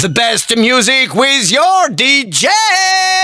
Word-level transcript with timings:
The 0.00 0.08
best 0.08 0.56
music 0.56 1.12
with 1.12 1.50
your 1.50 1.88
DJ. 1.88 3.17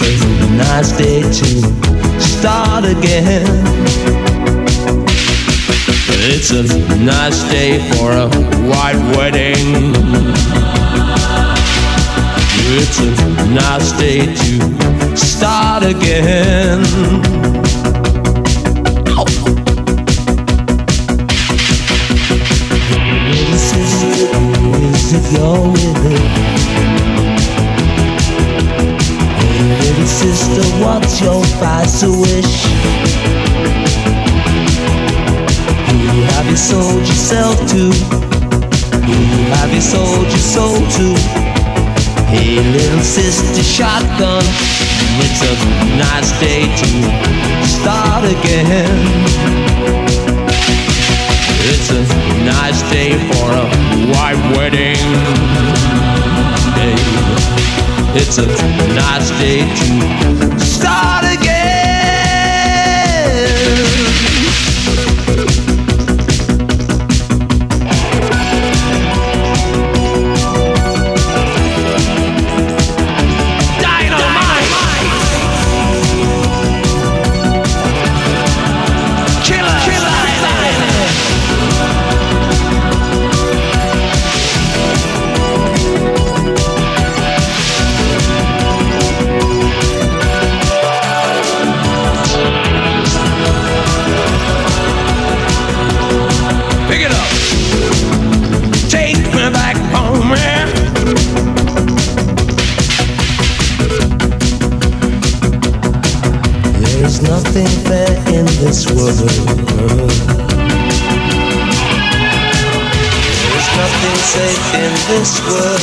says 0.00 0.24
nice 0.56 0.92
day 0.92 1.20
to 1.20 1.48
start 2.18 2.84
again. 2.84 3.44
It's 6.32 6.50
a 6.52 6.62
nice 7.04 7.42
day 7.50 7.78
for 7.90 8.10
a 8.12 8.28
white 8.70 9.00
wedding. 9.14 9.92
It's 12.78 12.98
a 12.98 13.10
nice 13.52 13.92
day 13.98 14.20
to 14.42 15.16
start 15.16 15.82
again. 15.82 16.80
Is 25.12 25.36
go 25.36 25.72
with 25.72 26.06
it. 26.06 26.09
sister, 30.32 30.62
what's 30.84 31.20
your 31.20 31.42
vice 31.58 32.04
wish? 32.04 32.64
Who 35.90 36.22
have 36.22 36.46
you 36.48 36.56
sold 36.56 37.00
yourself 37.00 37.56
to? 37.72 37.90
Who 39.06 39.18
have 39.54 39.72
you 39.74 39.80
sold 39.80 40.28
your 40.28 40.44
soul 40.54 40.78
to? 40.98 41.06
Hey, 42.30 42.62
little 42.62 43.00
sister, 43.00 43.62
shotgun, 43.62 44.44
it's 45.24 45.42
a 45.42 45.54
nice 45.98 46.30
day 46.38 46.62
to 46.80 46.88
start 47.66 48.24
again. 48.24 49.00
It's 51.72 51.90
a 51.90 52.02
nice 52.44 52.80
day 52.90 53.18
for 53.30 53.50
a 53.50 53.66
white 54.12 54.40
wedding 54.56 55.00
day. 56.76 57.59
It's 58.12 58.38
a 58.38 58.46
nice 58.94 59.30
day 59.38 59.60
to 59.60 60.58
start 60.58 61.24
again. 61.24 61.60
this 115.20 115.38
world. 115.42 115.79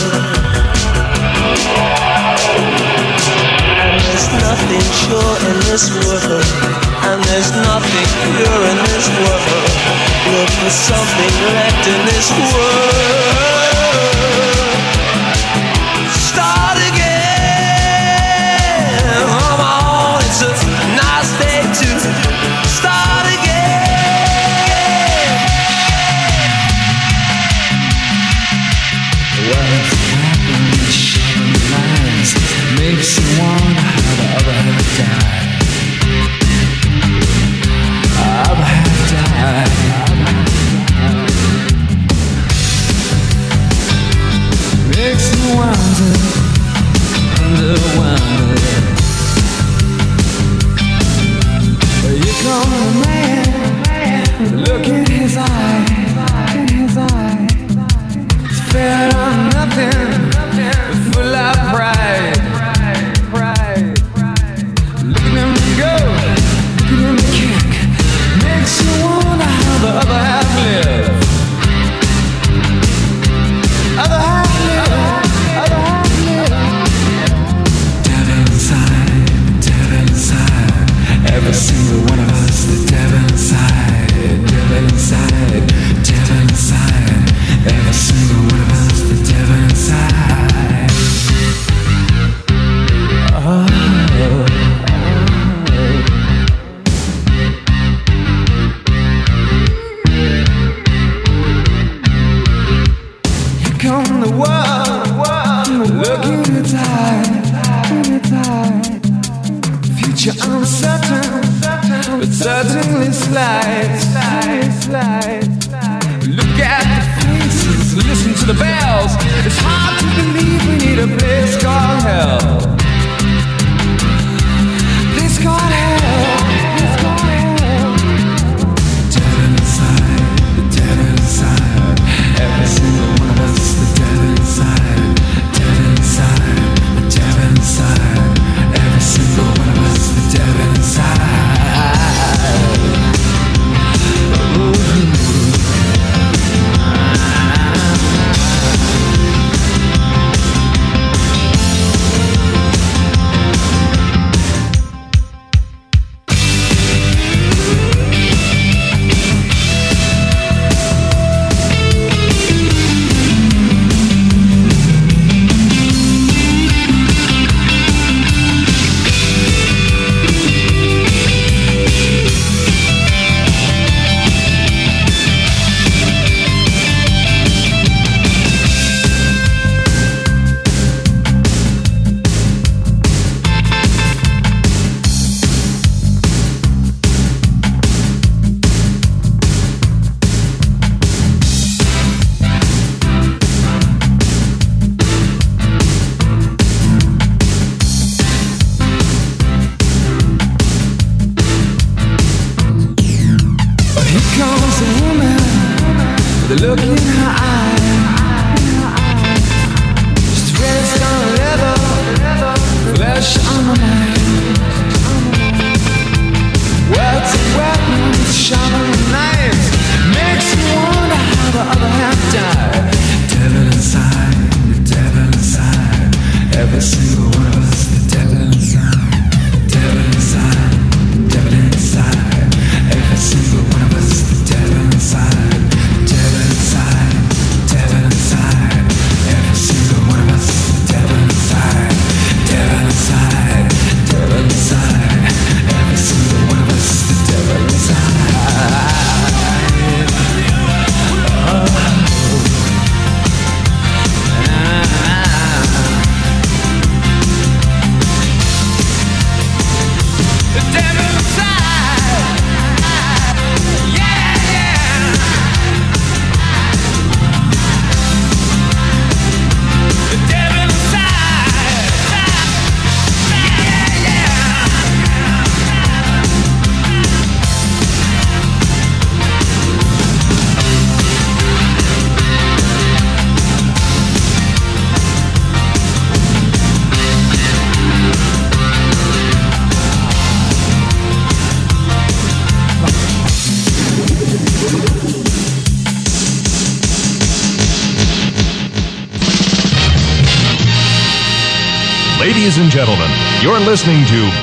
listening 303.77 304.07
to 304.07 304.36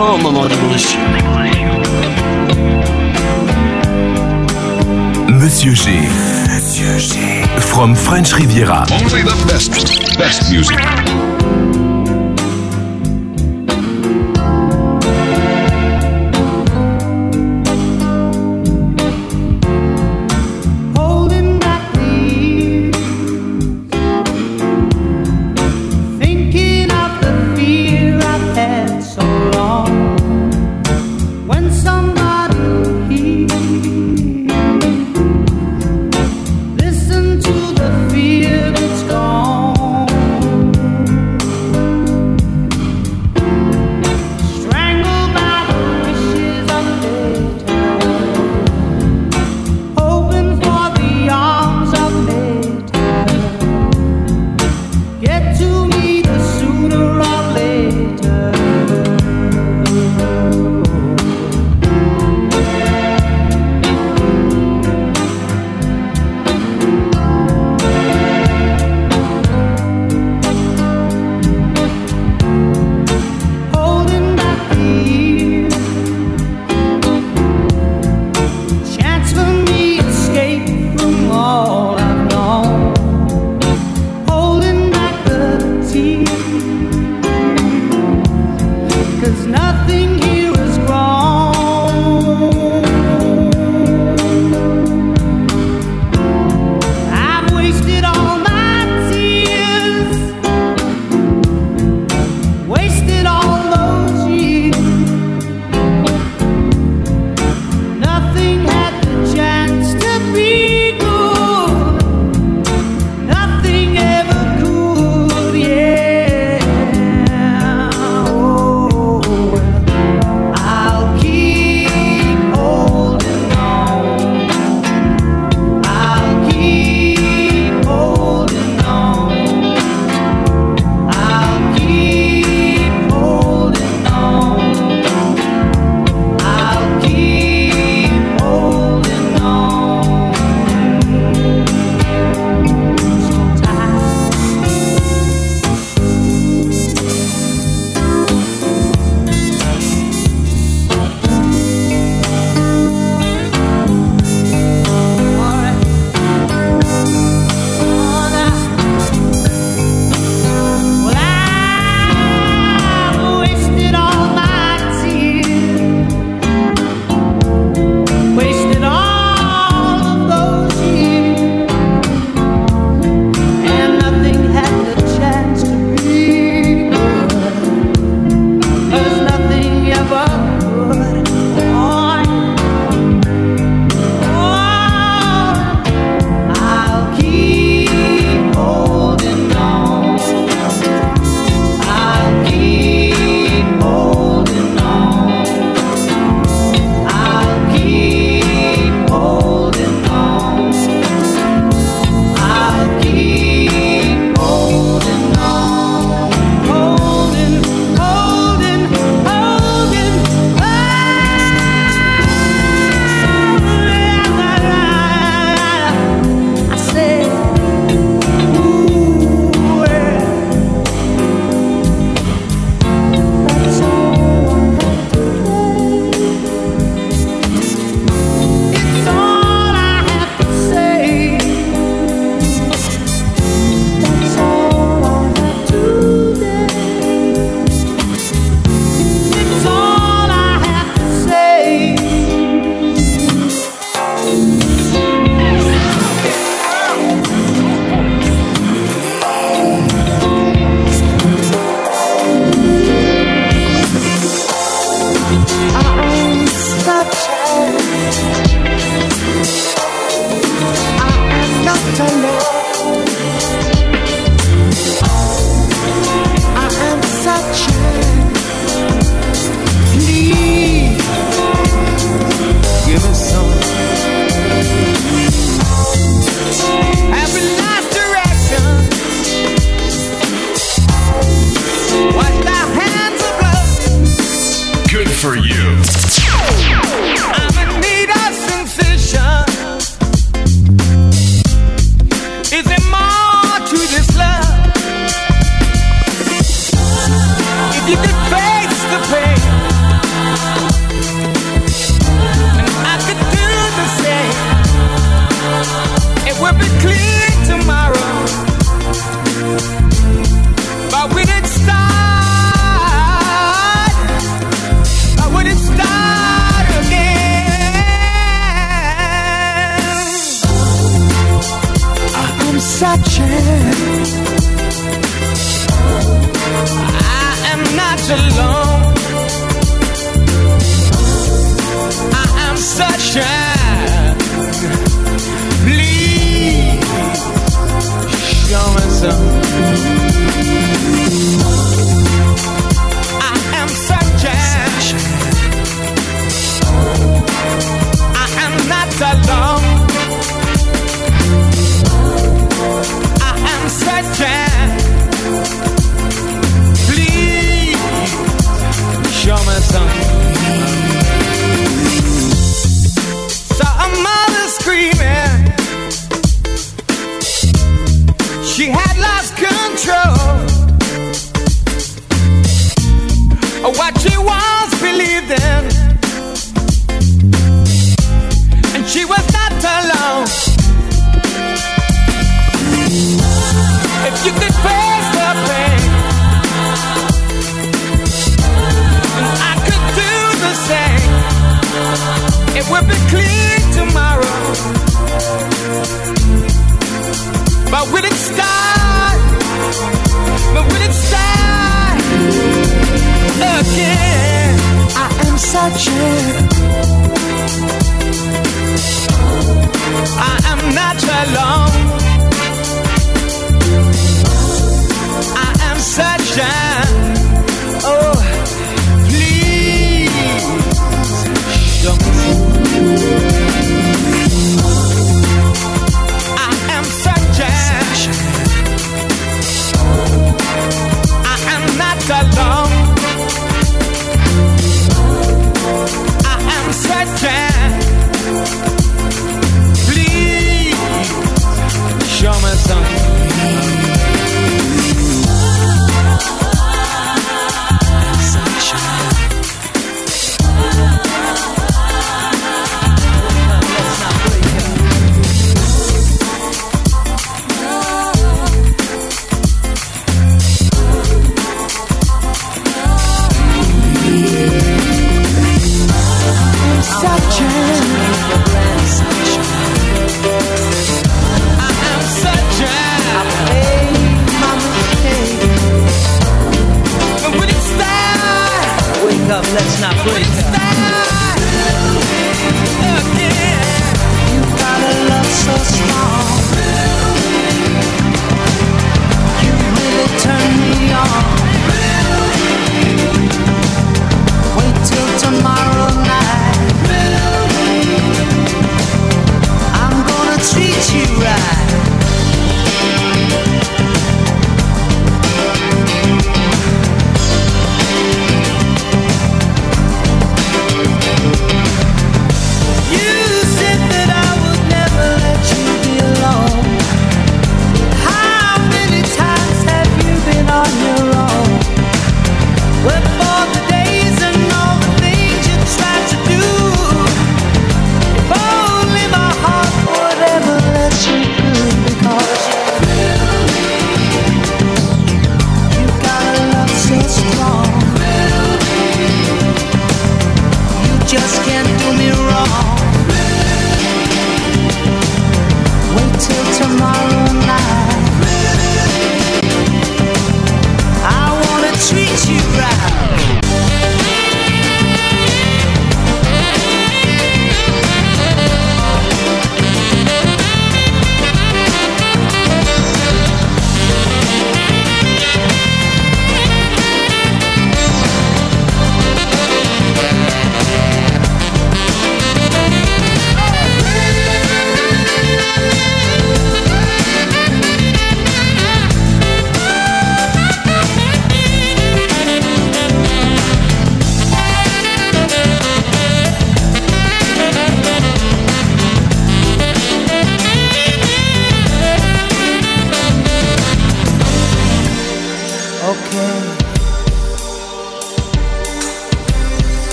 grand 0.00 0.18
moment 0.18 0.46
d'évolution. 0.46 0.98
Monsieur 5.28 5.74
G. 5.74 5.90
Monsieur 6.48 6.98
G. 6.98 7.18
From 7.58 7.94
French 7.94 8.32
Riviera. 8.32 8.86
Only 8.92 9.22
the 9.22 9.46
best, 9.46 9.72
best 10.16 10.50
music. 10.50 10.78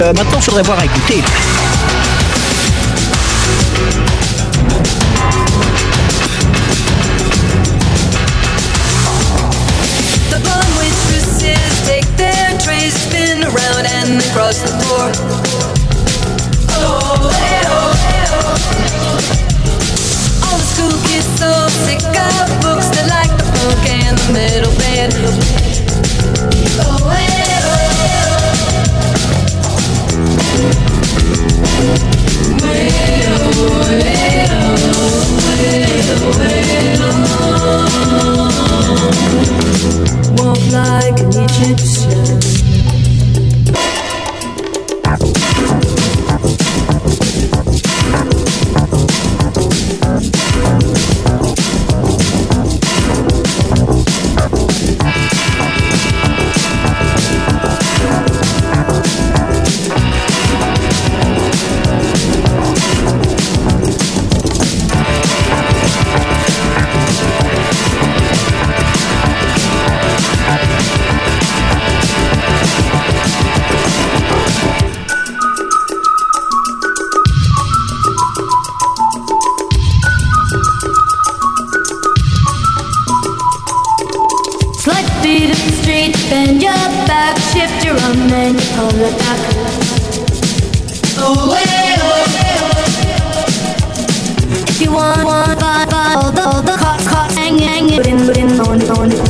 Euh, 0.00 0.12
maintenant, 0.12 0.38
il 0.38 0.42
faudrait 0.42 0.62
voir 0.62 0.78
à 0.78 0.82
du 0.82 1.00
tape. 1.00 1.57
street, 85.88 86.12
bend 86.28 86.62
your 86.62 86.72
back, 87.08 87.34
shift 87.50 87.82
your 87.82 87.94
arm, 87.94 88.30
and 88.30 88.60
you 88.60 88.66
pull 88.76 88.92
it 89.08 89.18
back. 89.18 89.40
Away, 91.16 91.64
away, 92.04 92.50
away. 92.60 92.88
If 94.68 94.82
you 94.82 94.92
want, 94.92 95.24
want, 95.24 95.62
all 95.62 96.30
the, 96.30 96.42
all 96.42 96.62
the 96.62 96.76
cots, 96.76 97.08
cots, 97.08 97.34
hang, 97.36 97.58
hang, 97.58 97.88
put 97.88 98.06
in, 98.06 98.18
put 98.18 98.36
in, 98.36 98.60
on, 98.60 98.82
on, 98.98 99.12
on. 99.12 99.27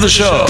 The 0.00 0.08
show. 0.08 0.49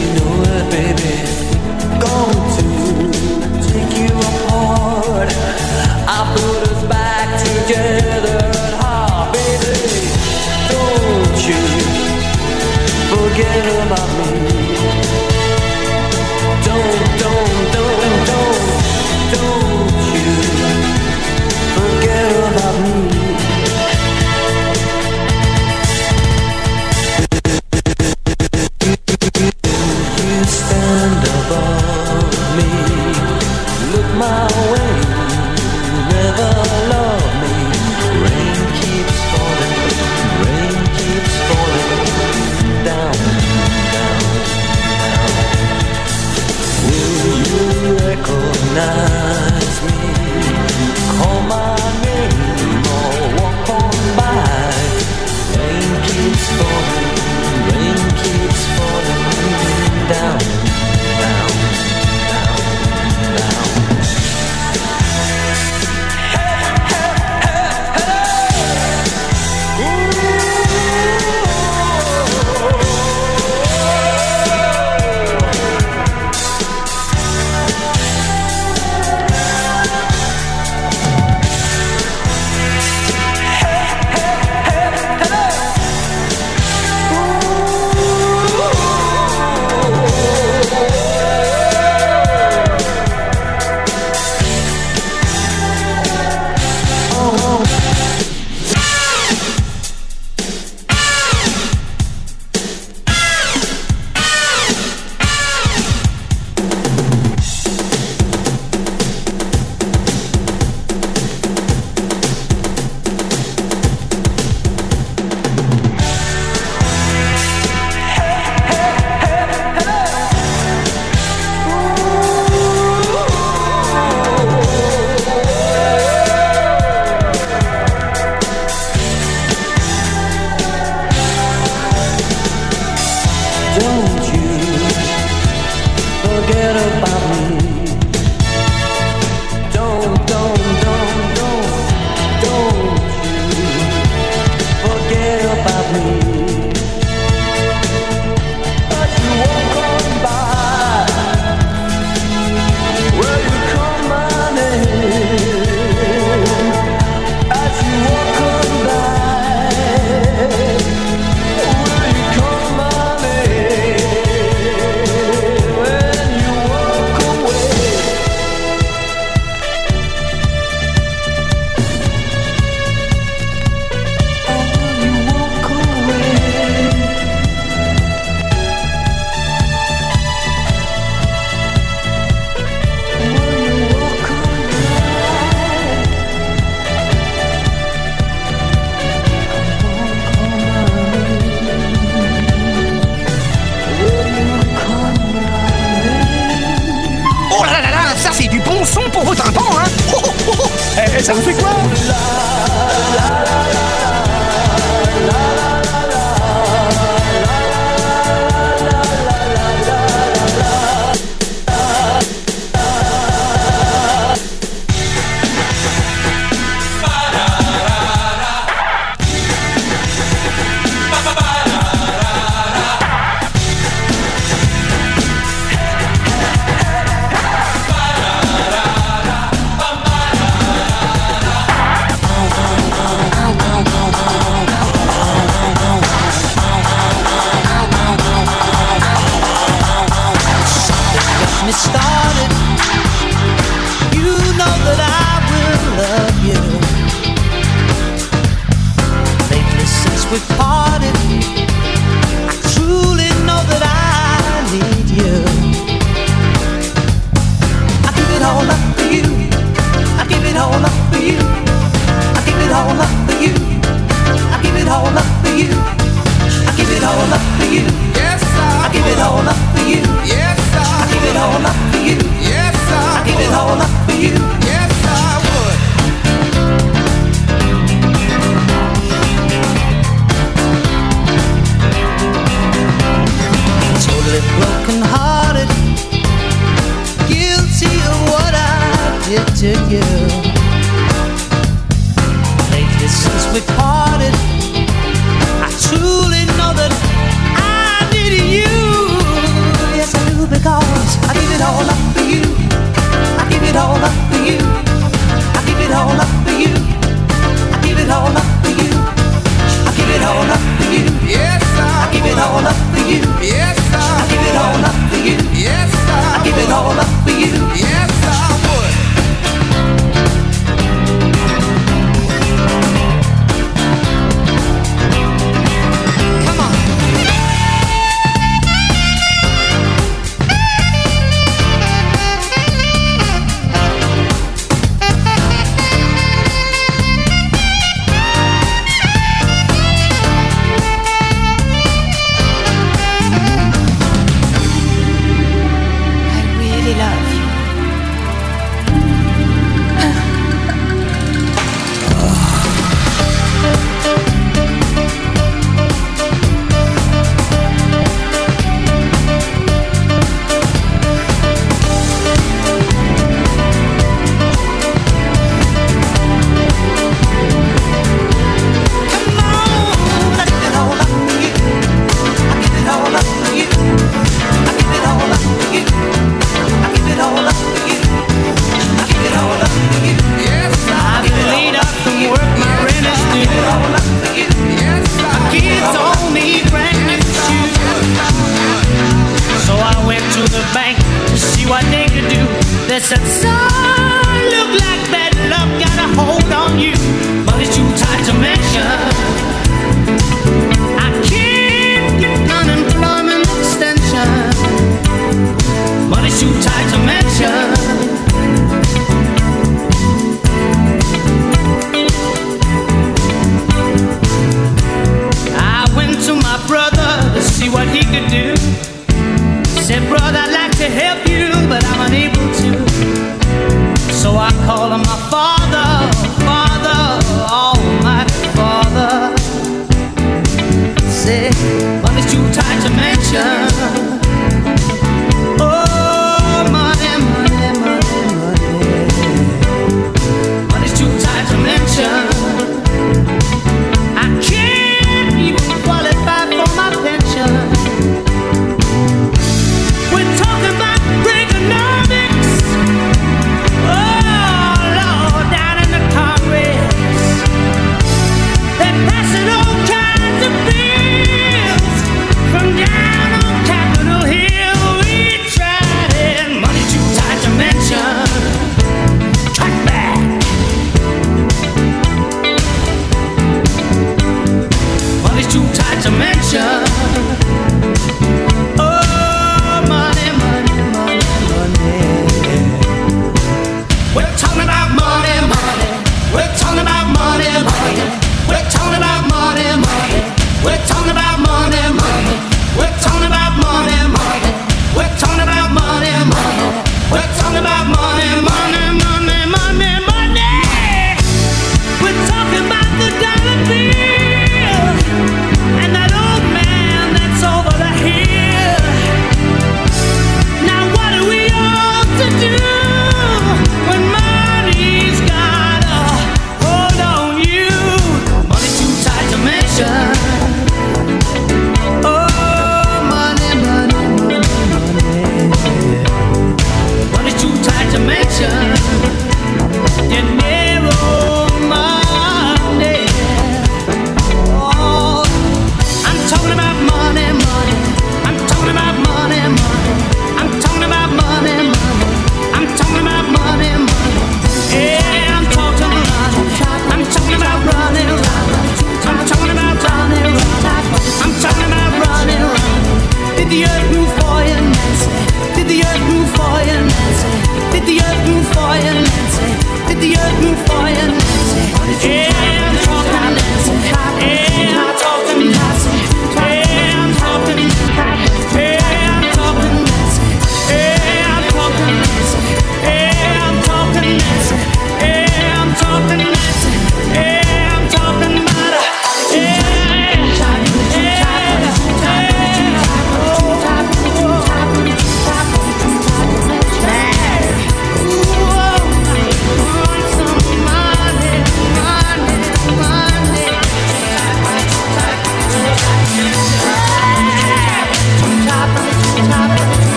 forget 13.53 13.85
about 13.85 14.00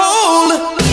hold. 0.00 0.87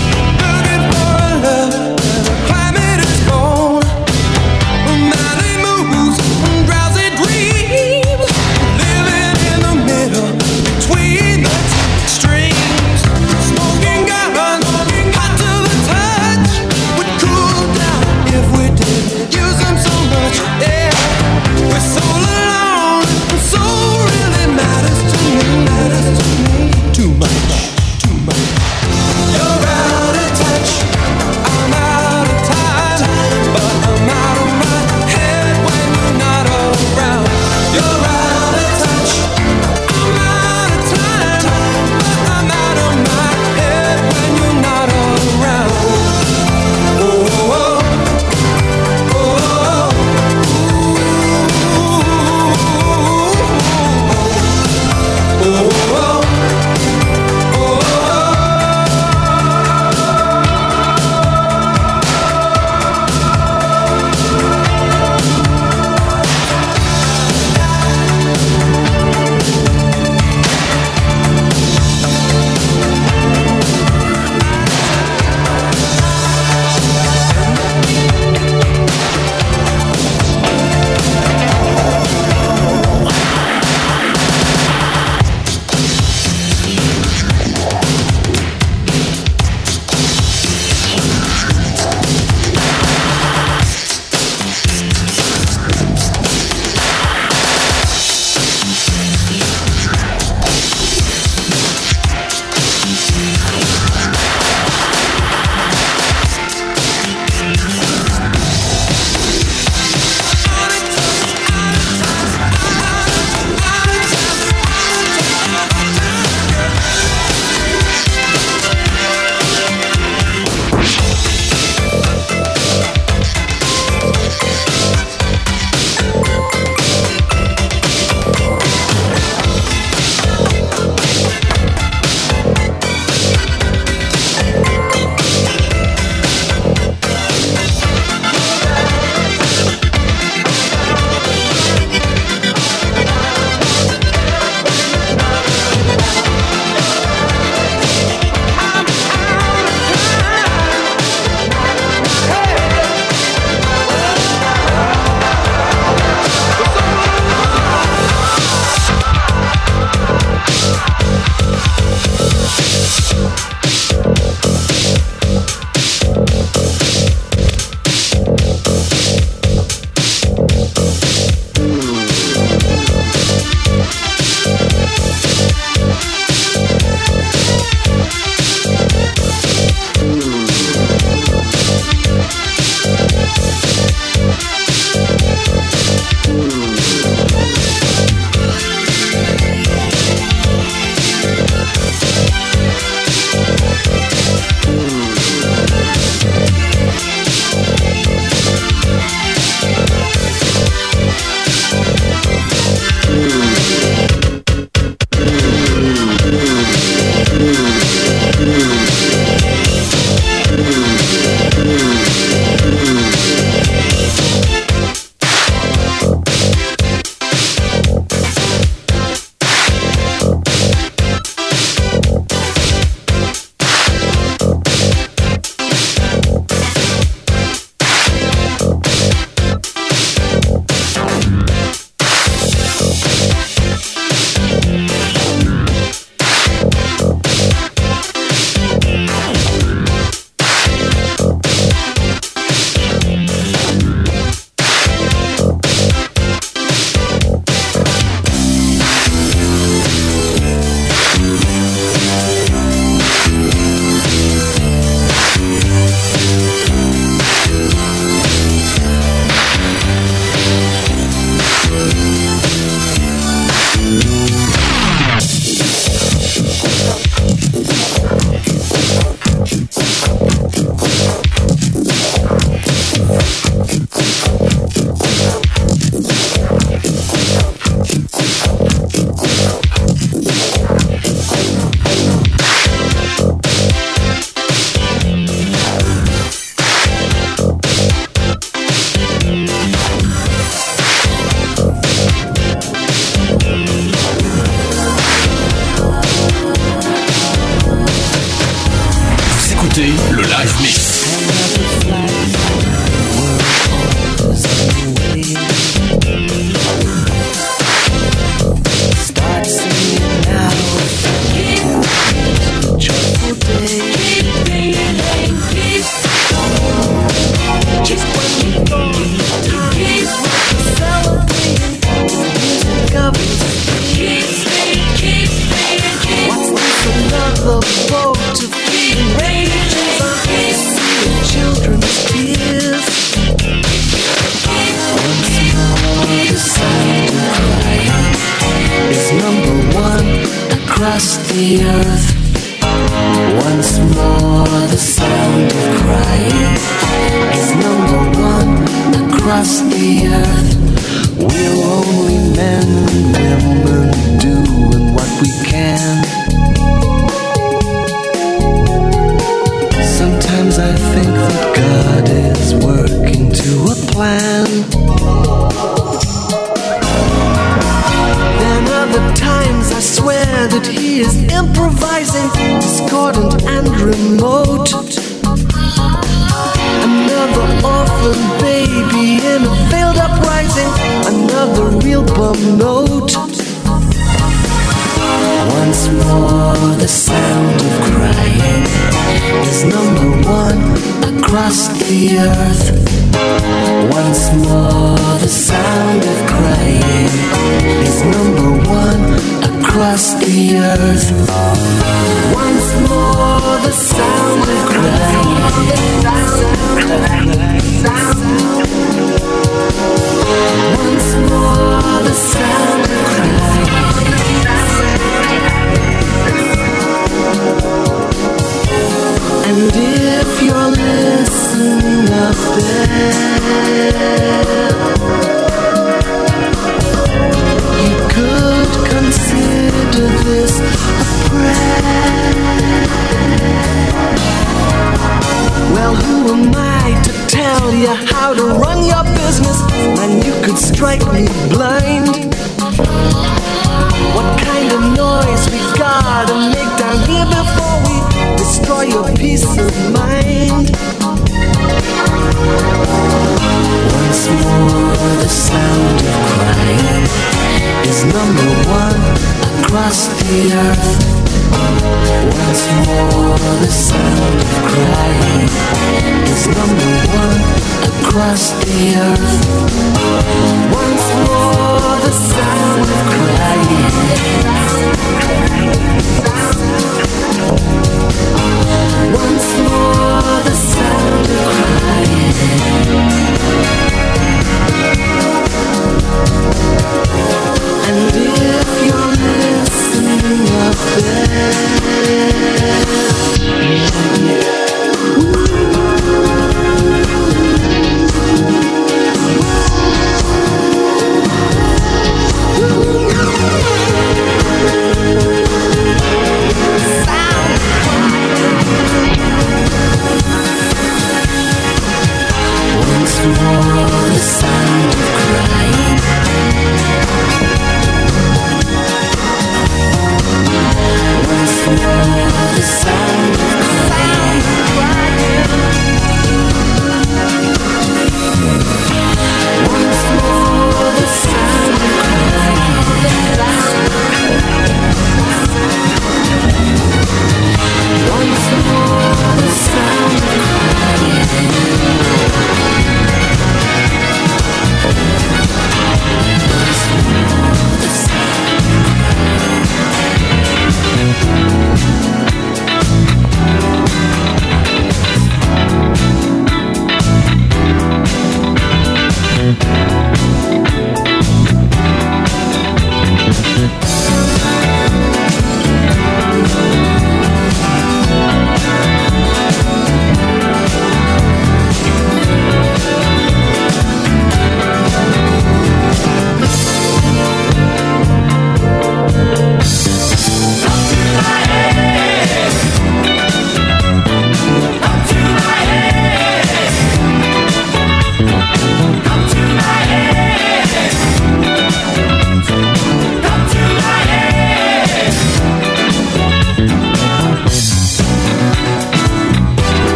écoutez 299.77 300.14
le 300.14 300.22
live 300.22 300.61
mix. 300.61 300.84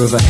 Of 0.00 0.12
like 0.12 0.27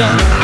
apparition. 0.00 0.43